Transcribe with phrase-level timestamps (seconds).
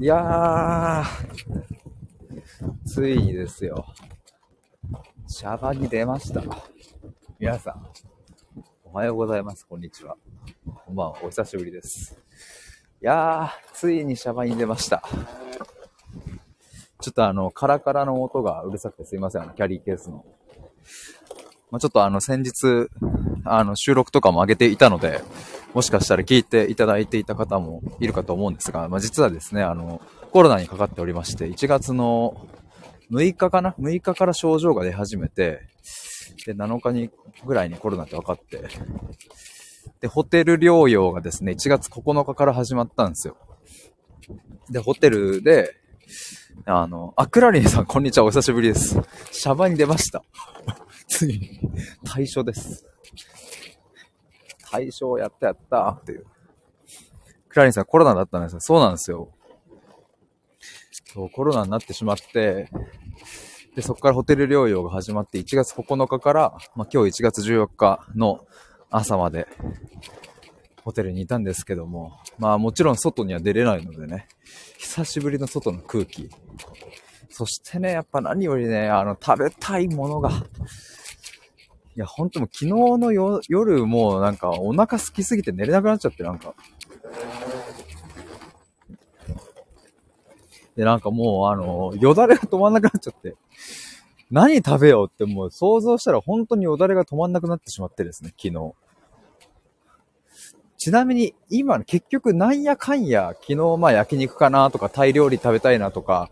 [0.00, 1.04] いやー、
[2.86, 3.84] ついにですよ。
[5.28, 6.42] シャバに出ました。
[7.38, 7.86] 皆さん、
[8.82, 9.66] おはようございます。
[9.66, 10.16] こんにちは。
[10.86, 11.18] こんばんは。
[11.22, 12.18] お久しぶりです。
[13.02, 15.02] いやー、ついにシャバに出ました。
[17.02, 19.50] ちょっとあの、カラカラの音がうるさくてすいません。
[19.50, 20.24] キャリーケースの。
[21.70, 22.88] まあ、ちょっとあの、先日、
[23.44, 25.20] あの、収録とかも上げていたので、
[25.74, 30.00] もしかしたら聞いていただいていた方もいるかと思うんですが、まあ、実はですね、あの、
[30.32, 32.48] コロナにかかっておりまして、1月の
[33.10, 35.60] 6日かな ?6 日から症状が出始めて、
[36.46, 37.10] で、7日に
[37.44, 38.62] ぐらいにコロナって分かって、
[40.00, 43.36] で、ホテル療養がですね、1月9日から始まったんですよ。
[44.70, 45.76] で、ホテルで、
[46.64, 49.00] あの、あ、クラリンさん、こんにちは、お久しぶりです。
[49.30, 50.22] シャバに出ました。
[51.08, 51.60] ついに、
[52.04, 52.89] 対象です。
[54.70, 56.26] 対象やったやったっていう。
[57.48, 58.60] クラリンさん、コロナだったんですよ。
[58.60, 59.30] そうなんですよ。
[61.12, 62.68] そう、コロナになってしまって、
[63.74, 68.46] で、そこからホテル療養が始まって、1月9日から、まあ、今日1月14日の
[68.90, 69.46] 朝まで、
[70.82, 74.28] ホテルにいたんですけども、まあもちろん外には出れないのでね、
[74.78, 76.30] 久しぶりの外の空気。
[77.28, 80.30] そしてね、やっぱ何よりね、あの、食べたいものが、
[81.96, 86.54] いや、ほんともう昨日のよ夜もうなんかお腹空きすぎて寝れなくなっちゃって、なんか。
[90.76, 93.34] で、なんかもうあの、よだれが止まんなくなっちゃって。
[94.30, 98.72] 何食べようってもう想像したら本当によだれが止まんなくなってしまってですね、昨日。
[100.78, 106.30] ちなみに今結局なんやかんや昨日まあ焼肉かなとかタイ料理食べたいなとか、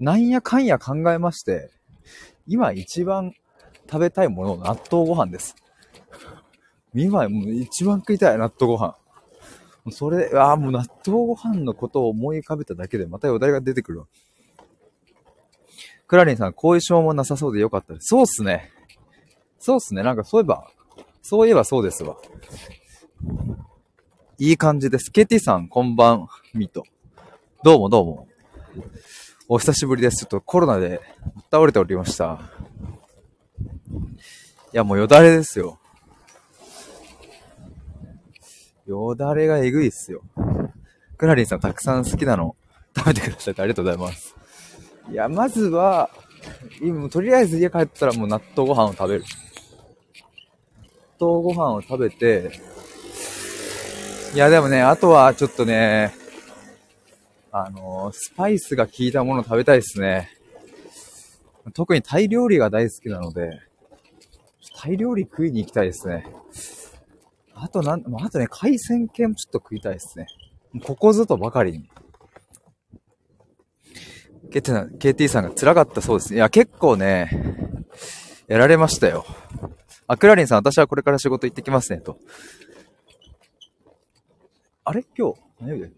[0.00, 1.70] なんやかんや考えまして、
[2.46, 3.34] 今一番
[3.86, 5.54] 食べたいもの納豆ご飯です。
[6.94, 8.96] 今もう一番食いたい納豆ご飯。
[9.90, 14.06] それ、ああ、もう納豆ご飯のことを思い浮かべただけでまたよだれが出てくるわ。
[16.06, 18.06] クラリンさん、後遺症もなさそうでよかったです。
[18.08, 18.70] そうっすね。
[19.58, 20.02] そうっすね。
[20.02, 20.70] なんかそういえば、
[21.22, 22.16] そういえばそうですわ。
[24.38, 25.10] いい感じです。
[25.10, 26.84] KT さん、こんばん、みと。
[27.62, 28.28] どうもどうも。
[29.48, 30.18] お久しぶりです。
[30.18, 31.00] ちょっとコロナで
[31.50, 32.40] 倒れておりました。
[34.72, 35.78] いや、もうよだれですよ。
[38.86, 40.22] よだれがえぐいっすよ。
[41.16, 42.56] クラリンさん、たくさん好きなの
[42.96, 44.34] 食べてくださってありがとうございます。
[45.10, 46.10] いや、まずは、
[46.82, 49.24] 今、とりあえず家帰ったらもう納豆ご飯を食べる。
[51.20, 52.50] 納豆ご飯を食べて、
[54.34, 56.12] いや、でもね、あとはちょっとね、
[57.52, 60.28] あのスパイスが効いたもの食べたいですね。
[61.72, 63.60] 特にタイ料理が大好きなので、
[64.74, 66.26] タイ料理食いに行きたいですね。
[67.54, 70.26] あとなん、あとね、海鮮系もちょっと食いたいですね。
[70.84, 71.88] ここぞとばかりに。
[74.50, 76.38] KT さん KT さんが辛かったそうですね。
[76.38, 77.30] いや、結構ね、
[78.48, 79.24] やられましたよ。
[80.06, 82.18] あ、クラリンさん、私はこれから仕事行ってきますね、と。
[84.84, 85.04] あれ？
[85.16, 85.92] 今日、何曜日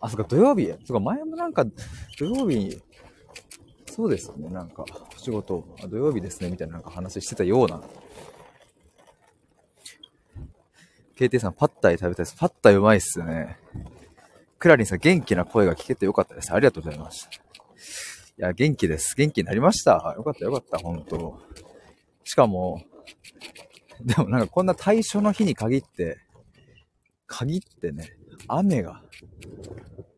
[0.00, 0.66] あ、そっか、土曜日。
[0.86, 1.64] そっか、前もなんか、
[2.18, 2.82] 土曜日に、
[3.98, 7.82] そうですね、なんか、お仕事、土曜日ですね、みたいななんか話してたような。
[11.16, 12.36] KT さん、パッタイ食べたいです。
[12.36, 13.58] パッタイうまいっすよね。
[14.60, 16.52] クラリンさん、元気な声が聞けてよかったです。
[16.52, 17.30] ありがとうございました。
[17.32, 17.38] い
[18.36, 19.16] や、元気です。
[19.16, 20.14] 元気になりました。
[20.16, 21.40] よかったよかった、本当
[22.22, 22.84] しかも、
[24.02, 26.20] でもなんかこんな対処の日に限って、
[27.26, 28.16] 限ってね、
[28.46, 29.02] 雨が、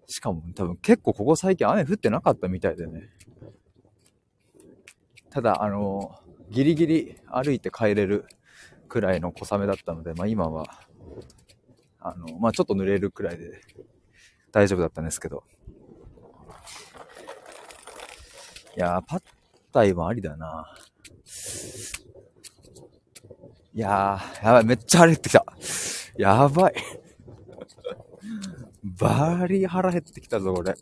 [0.06, 3.08] しかも多分結構ここ最近雨降ってなかったみたいでね。
[5.30, 6.18] ただ、あの、
[6.50, 8.26] ギリギリ歩いて帰れる
[8.88, 10.66] くらいの小雨だったので、まあ今は、
[12.00, 13.60] あの、まあちょっと濡れるくらいで
[14.50, 15.44] 大丈夫だったんですけど。
[18.76, 19.22] いやー、パッ
[19.72, 20.74] タイもありだな。
[23.72, 25.44] いやー、やばい、めっちゃ晴れてきた。
[26.16, 26.74] やばい。
[28.82, 30.74] バーリー腹減ってきたぞ、これ。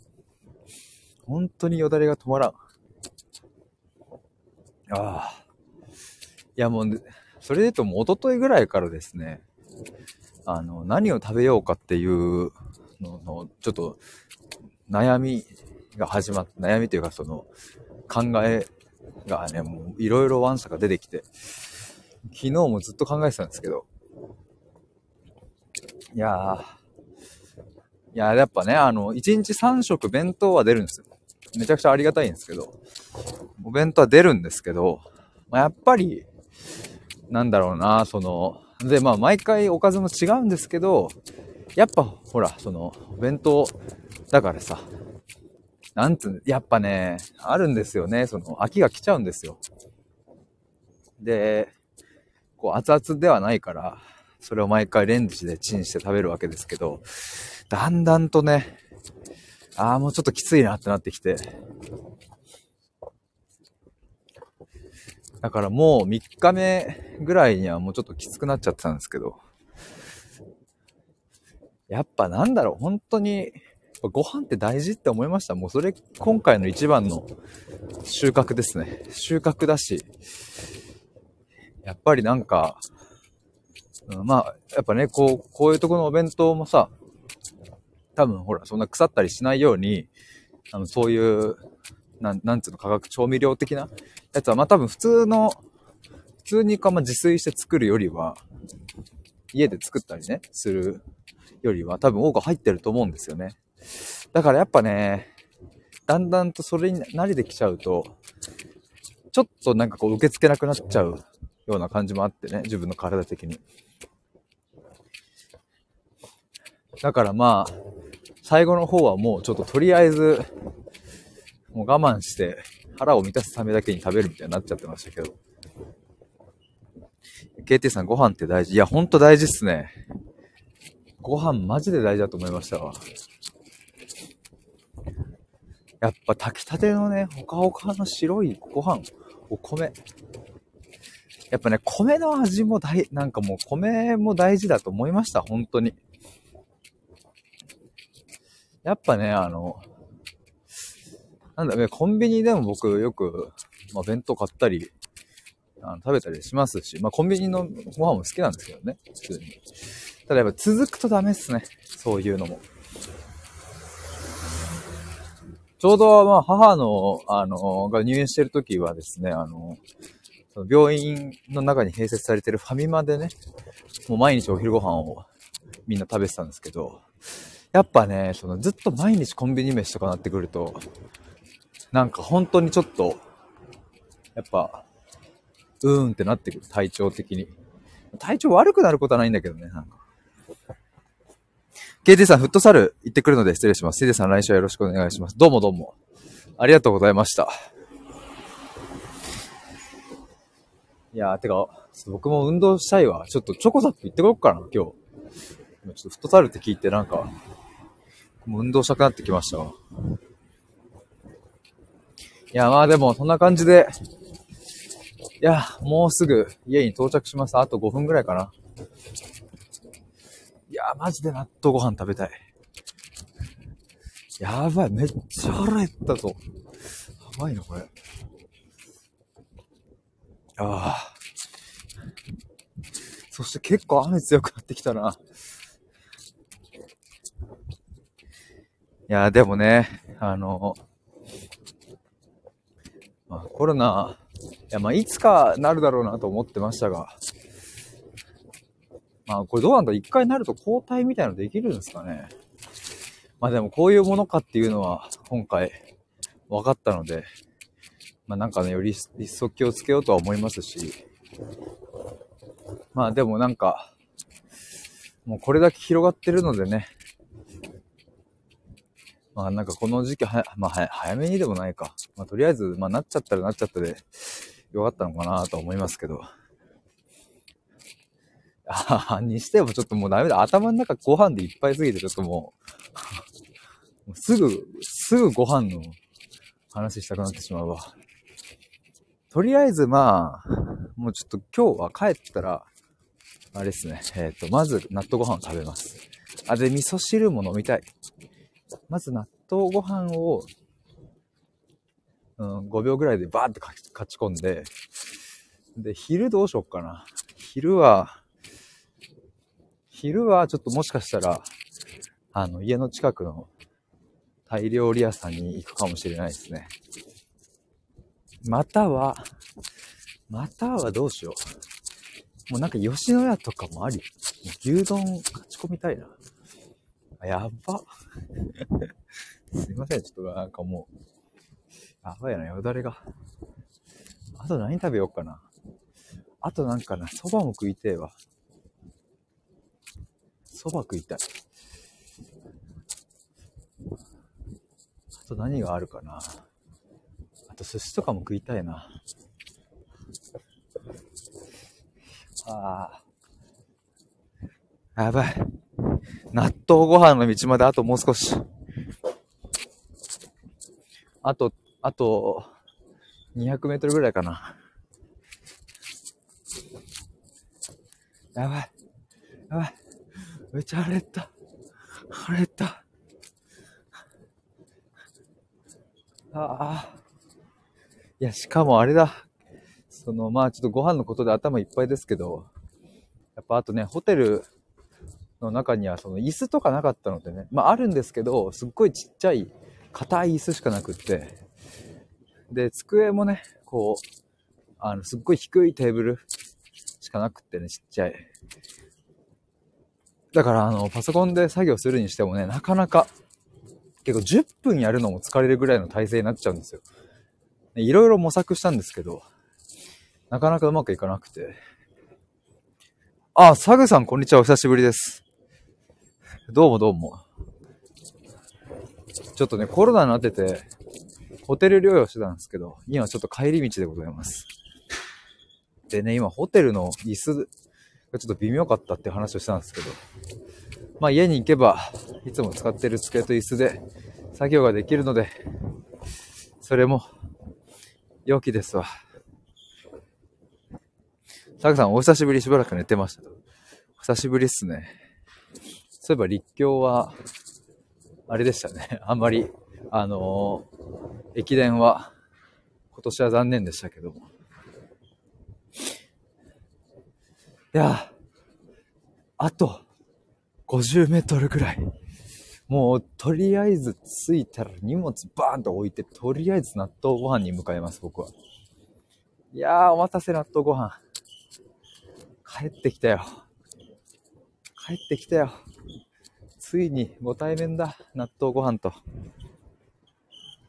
[1.27, 2.53] 本当によだれが止まらん。
[4.91, 5.45] ああ。
[6.57, 7.03] いや、もう、
[7.41, 9.41] それで言うと、もう一昨日ぐらいからですね、
[10.45, 12.51] あの、何を食べようかっていう
[13.01, 13.99] のの、ちょっと、
[14.91, 15.45] 悩み
[15.97, 17.47] が始まって悩みというか、その、
[18.09, 18.67] 考え
[19.27, 21.23] がね、もう、いろいろワンサが出てきて、
[22.33, 23.87] 昨日もずっと考えてたんですけど、
[26.15, 26.63] いやー、
[28.15, 31.18] いや、やっぱね、あの、1日3食弁当は出るんですよ。
[31.57, 32.75] めちゃくちゃありがたいんですけど、
[33.65, 35.01] お弁当は出るんですけど、
[35.51, 36.25] まあ、やっぱり、
[37.31, 41.09] なんだろうな、その、で、まあ、毎回おかずも違うんですけど、
[41.75, 43.67] やっぱ、ほら、その、お弁当
[44.31, 44.81] だからさ、
[45.95, 48.27] なんつう、やっぱね、あるんですよね。
[48.27, 49.59] その、飽きが来ちゃうんですよ。
[51.21, 51.69] で、
[52.57, 53.99] こう、熱々ではないから、
[54.41, 57.03] それを毎回レンジでチンして食べるわけですけど、
[57.69, 58.79] だんだんとね、
[59.79, 61.37] ああ、もうちょっときついなってなってきて、
[65.41, 69.37] だからもう3日目ぐらいにはもうちょっときつくなっちゃってたんですけど、
[71.87, 73.53] やっぱなんだろう、本当に、
[74.03, 75.55] ご飯って大事って思いました。
[75.55, 77.27] もうそれ、今回の一番の
[78.03, 79.05] 収穫ですね。
[79.11, 80.05] 収穫だし、
[81.85, 82.79] やっぱりなんか、
[84.09, 86.91] うん、まあ、やっぱね、こう、こういうとこのお弁当もさ、
[88.19, 90.09] 多分ほら、そんな腐ったりしないように、
[90.73, 91.55] あの、そういう、
[92.21, 93.89] なん、なんつうの、化学調味料的な
[94.35, 95.51] やつは、まあ多分普通の、
[96.39, 98.37] 普通にか、まあ自炊して作るよりは、
[99.53, 101.01] 家で作ったりね、する
[101.63, 103.57] よりは多分多く入ってると思うんですよね。
[104.33, 105.29] だからやっぱね、
[106.05, 108.17] だんだんとそれに慣れてきちゃうと、
[109.31, 111.23] ちょっとなんかこう受け付けなくなっちゃう
[111.69, 113.61] ような感じもあってね、自分の体的に。
[117.01, 117.98] だからまあ、
[118.49, 120.43] 最後の方はもうちょっととりあえず、
[121.75, 122.57] もう我慢して
[122.99, 125.35] 腹を満たすためだけに食べるみたいになっちゃってましたけど。
[127.67, 128.73] KT さんご飯って大事？
[128.73, 129.91] いや、ほんと大事っすね。
[131.21, 132.95] ご飯マジで大事だと思いましたわ。
[136.01, 139.03] やっぱ炊きたてのね、ほかほかの白いご飯、
[139.51, 139.93] お米。
[141.51, 145.93] やっぱね、米の味も大、なんかもう米も大事だと思いました、本当に。
[148.83, 149.81] やっぱね、あの、
[151.57, 153.53] なんだね、コンビニでも僕よく、
[153.93, 154.91] まあ、弁当買ったり、
[155.81, 157.67] あの食べたりしますし、まあ、コンビニの
[157.97, 159.61] ご飯も好きなんですけどね、普通に。
[160.27, 161.65] ただやっぱ続くとダメっすね。
[161.85, 162.61] そういうのも。
[165.79, 169.79] ちょうど、まあ、母の、あの、が入院してる時はですね、あの、
[170.53, 173.29] その病院の中に併設されてるファミマでね、
[174.09, 175.25] もう毎日お昼ご飯を
[175.87, 177.01] みんな食べてたんですけど、
[177.73, 180.75] やっぱね、そのずっと毎日コンビニ飯とかなってくると、
[181.93, 183.17] なんか本当にちょっと、
[184.35, 184.85] やっぱ、
[185.83, 187.49] うーんってなってくる、体調的に。
[188.19, 189.99] 体調悪くなることはないんだけどね、なんか。
[192.05, 194.03] KT さん、フットサル行ってくるので失礼します。
[194.03, 195.37] KT さん、来週はよろしくお願いします。
[195.37, 195.95] どうもどうも。
[196.57, 197.49] ありがとうございました。
[201.13, 201.69] いやー、てか、
[202.07, 203.27] 僕も運動したいわ。
[203.29, 204.93] ちょっとチョコザップ行ってこよっかな、今日。
[205.85, 207.29] 今ちょっとフットサルって聞いてなんか、
[208.49, 209.75] もう運動したくなってきましたわ。
[212.51, 213.87] いや、まあでも、そんな感じで、
[215.43, 217.59] いや、もうすぐ家に到着します。
[217.59, 218.51] あと5分ぐらいかな。
[220.71, 222.31] いや、マジで納豆ご飯食べたい。
[224.41, 226.29] やばい、めっちゃ腹減ったぞ。
[226.29, 226.35] や
[227.39, 227.83] ばいな、これ。
[230.57, 231.15] ああ。
[233.31, 235.19] そして結構雨強くなってきたな。
[239.09, 239.89] いや、でもね、
[240.21, 240.75] あの、
[243.27, 247.09] まあ、コロナ、いや、まあ、いつかなるだろうなと思ってましたが、
[249.27, 252.29] まあ、これどうなんだ一回なると交代みたいなのできるんですかね。
[253.41, 255.71] まあでもこういうものかっていうのは今回
[256.49, 257.25] 分かったので、
[258.27, 261.07] まあなんかね、より一層気をつけようとは思いますし、
[262.95, 263.95] まあでもなんか、
[265.25, 266.89] もうこれだけ広がってるのでね、
[269.39, 271.95] まあなんかこの時期は、まあ早めにでもないか。
[272.17, 273.97] まあとりあえず、まあなっちゃったらなっちゃったで
[274.73, 276.21] よかったのかなと思いますけど。
[278.67, 280.43] ああ、にしてもちょっともうダメだ。
[280.43, 282.53] 頭の中ご飯でいっぱいすぎて、ちょっとも
[284.09, 284.51] う、 すぐ、
[284.83, 285.83] すぐご飯の
[286.73, 287.95] 話したくなってしまうわ。
[289.31, 290.49] とりあえずまあ、
[290.97, 292.65] もうちょっと今日は帰ったら、
[293.55, 294.01] あれですね。
[294.17, 295.97] えっ、ー、と、まず納豆ご飯を食べます。
[296.49, 297.83] あ、で、味噌汁も飲みたい。
[298.89, 300.43] まず納豆ご飯を、
[302.39, 304.65] うん、5秒ぐらいでバーって勝ち込んで、
[305.77, 307.05] で、昼どうしよっかな。
[307.37, 308.23] 昼は、
[309.89, 311.43] 昼はちょっともしかしたら、
[312.33, 313.49] あの、家の近くの
[314.49, 316.69] タイ料理屋さんに行くかもしれないですね。
[318.49, 319.17] または、
[320.31, 321.35] またはどうしよ
[322.51, 322.53] う。
[322.53, 324.01] もうなんか吉野家とかもあり。
[324.61, 326.07] 牛丼勝ち込みたいな。
[327.27, 327.83] やば。
[329.53, 330.97] すいません、ちょっとなんかもう、
[332.05, 333.03] やばいな、よだれが。
[334.39, 335.43] あと何食べようかな。
[336.41, 338.13] あとなんかな、蕎麦も食いてえわ。
[340.47, 341.19] 蕎麦食いたい。
[345.25, 346.21] あと何があるかな。
[347.49, 348.89] あと寿司とかも食いたいな。
[352.47, 353.03] あ
[354.97, 355.03] あ。
[355.03, 355.68] やばい。
[356.33, 358.35] 納豆ご飯の道まであともう少し。
[361.23, 362.45] あと、あと、
[363.37, 364.57] 200メートルぐらいかな。
[368.35, 368.71] やばい。
[369.51, 369.75] やばい。
[370.53, 371.31] めっちゃ晴れた。
[372.11, 372.85] 晴れた。
[376.33, 376.45] あ
[376.93, 376.95] あ。
[378.21, 379.25] いや、しかもあれだ。
[379.89, 382.47] その、まあちょっとご飯のことで頭いっぱいですけど、
[383.37, 384.45] やっぱあとね、ホテル
[385.41, 389.51] の中にはその椅子とかなかったのでね、まああるんですけど、すっごいちっちゃい
[389.93, 391.49] 硬い椅子しかなくって、
[392.51, 394.07] で、机もね、こう、
[394.79, 396.19] あの、すっごい低いテーブル
[397.01, 398.15] しかなくってね、ちっちゃい。
[400.33, 403.07] だから、あの、パソコンで作業するにしてもね、なかなか、
[404.05, 406.81] 結構10分やるのも疲れるぐらいの体勢になっちゃうんですよ。
[407.75, 409.23] いろいろ模索したんですけど、
[410.31, 411.55] なかなかうまくいかなくて。
[413.35, 414.41] あ、サグさん、こんにちは。
[414.41, 415.28] お久しぶりです。
[416.51, 417.21] どうもどうも。
[419.37, 420.63] ちょっとね、コロナになってて、
[421.47, 424.47] ホテル療養してたんですけど、今ちょっと帰り道でございます。
[425.91, 427.49] でね、今ホテルの椅子
[428.13, 429.91] がちょっと微妙かったって話をしたんですけど、
[431.01, 431.79] まあ家に行けば、
[432.25, 433.83] いつも使ってる机と椅子で
[434.33, 435.29] 作業ができるので、
[436.63, 437.03] それも
[438.25, 438.87] 良きですわ。
[441.59, 443.23] サグさん、お久しぶりしばらく寝てました。
[444.01, 445.08] 久しぶりっすね。
[446.09, 447.13] そういえば立教は、
[448.29, 448.99] あれでしたね。
[449.05, 449.51] あんまり、
[449.91, 452.15] あのー、駅伝は、
[452.93, 454.31] 今年は残念でしたけども。
[457.75, 458.11] いや、
[459.37, 459.83] あと、
[460.67, 461.93] 50メートルぐらい。
[462.69, 468.29] もう、とりあえず着いたら荷物バーンと置いて、とりあえず納豆ご飯に向かいます、僕は。
[469.53, 470.99] いやー、お待たせ納豆ご飯。
[472.47, 473.21] 帰ってきたよ。
[474.87, 475.53] 帰ってきたよ。
[476.69, 477.97] ついにご対面だ。
[478.15, 478.93] 納豆ご飯と。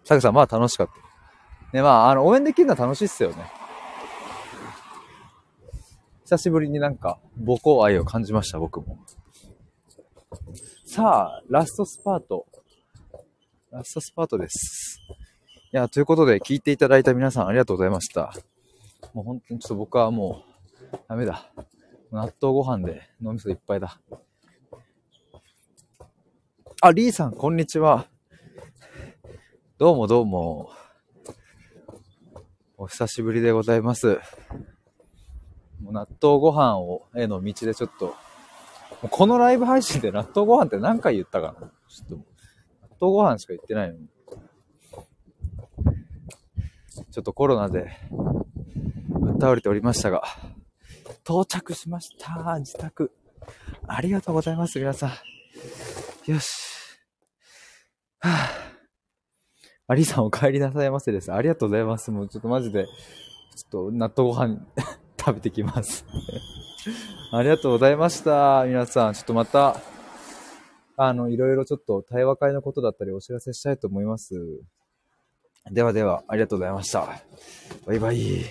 [0.06, 1.76] サクさん、まあ楽しかった。
[1.76, 3.52] ね、まあ、あの、応援できるのは楽しいっすよね。
[6.24, 8.98] 久しぶりになんか母校愛を感じました、僕も。
[10.86, 12.46] さあ、ラストスパート。
[13.70, 15.02] ラストスパートです。
[15.74, 18.34] いや、ということで聞いていただいた皆さんありがとうございました。
[19.14, 20.46] もう本当にちょっと僕はも
[20.94, 21.52] う、ダメだ。
[22.14, 24.00] 納豆ご飯で脳みそいっぱいだ。
[26.82, 28.08] あ、リーさん、こんにちは。
[29.78, 30.72] どうもどうも。
[32.78, 34.18] お久しぶりでございます。
[35.82, 38.16] もう納豆ご飯を、への道でちょっと、
[39.10, 42.24] このライブ配信で納豆ご飯って何回言ったかなちょっと、納
[43.02, 44.08] 豆ご飯しか言ってないのに。
[47.12, 47.92] ちょっとコロナで、
[49.10, 50.24] ぶっ倒れておりましたが、
[51.26, 52.58] 到着しました。
[52.60, 53.12] 自宅。
[53.86, 55.10] ありがとうございます、皆さん。
[56.30, 56.48] よし。
[58.20, 58.50] はぁ、あ。
[59.88, 61.34] アリさんお帰りなさいませです。
[61.34, 62.12] ありがとうございます。
[62.12, 64.60] もうちょっとマジで、ちょっと納豆ご飯
[65.20, 66.06] 食べてきます。
[67.32, 68.64] ありがとうございました。
[68.68, 69.78] 皆さん、ちょっとまた、
[70.98, 74.36] あの、いろいろちょっと対話会のことだったりお知らせしたいと思います。
[75.72, 77.08] ではでは、ありがとうございました。
[77.88, 78.46] バイバイ。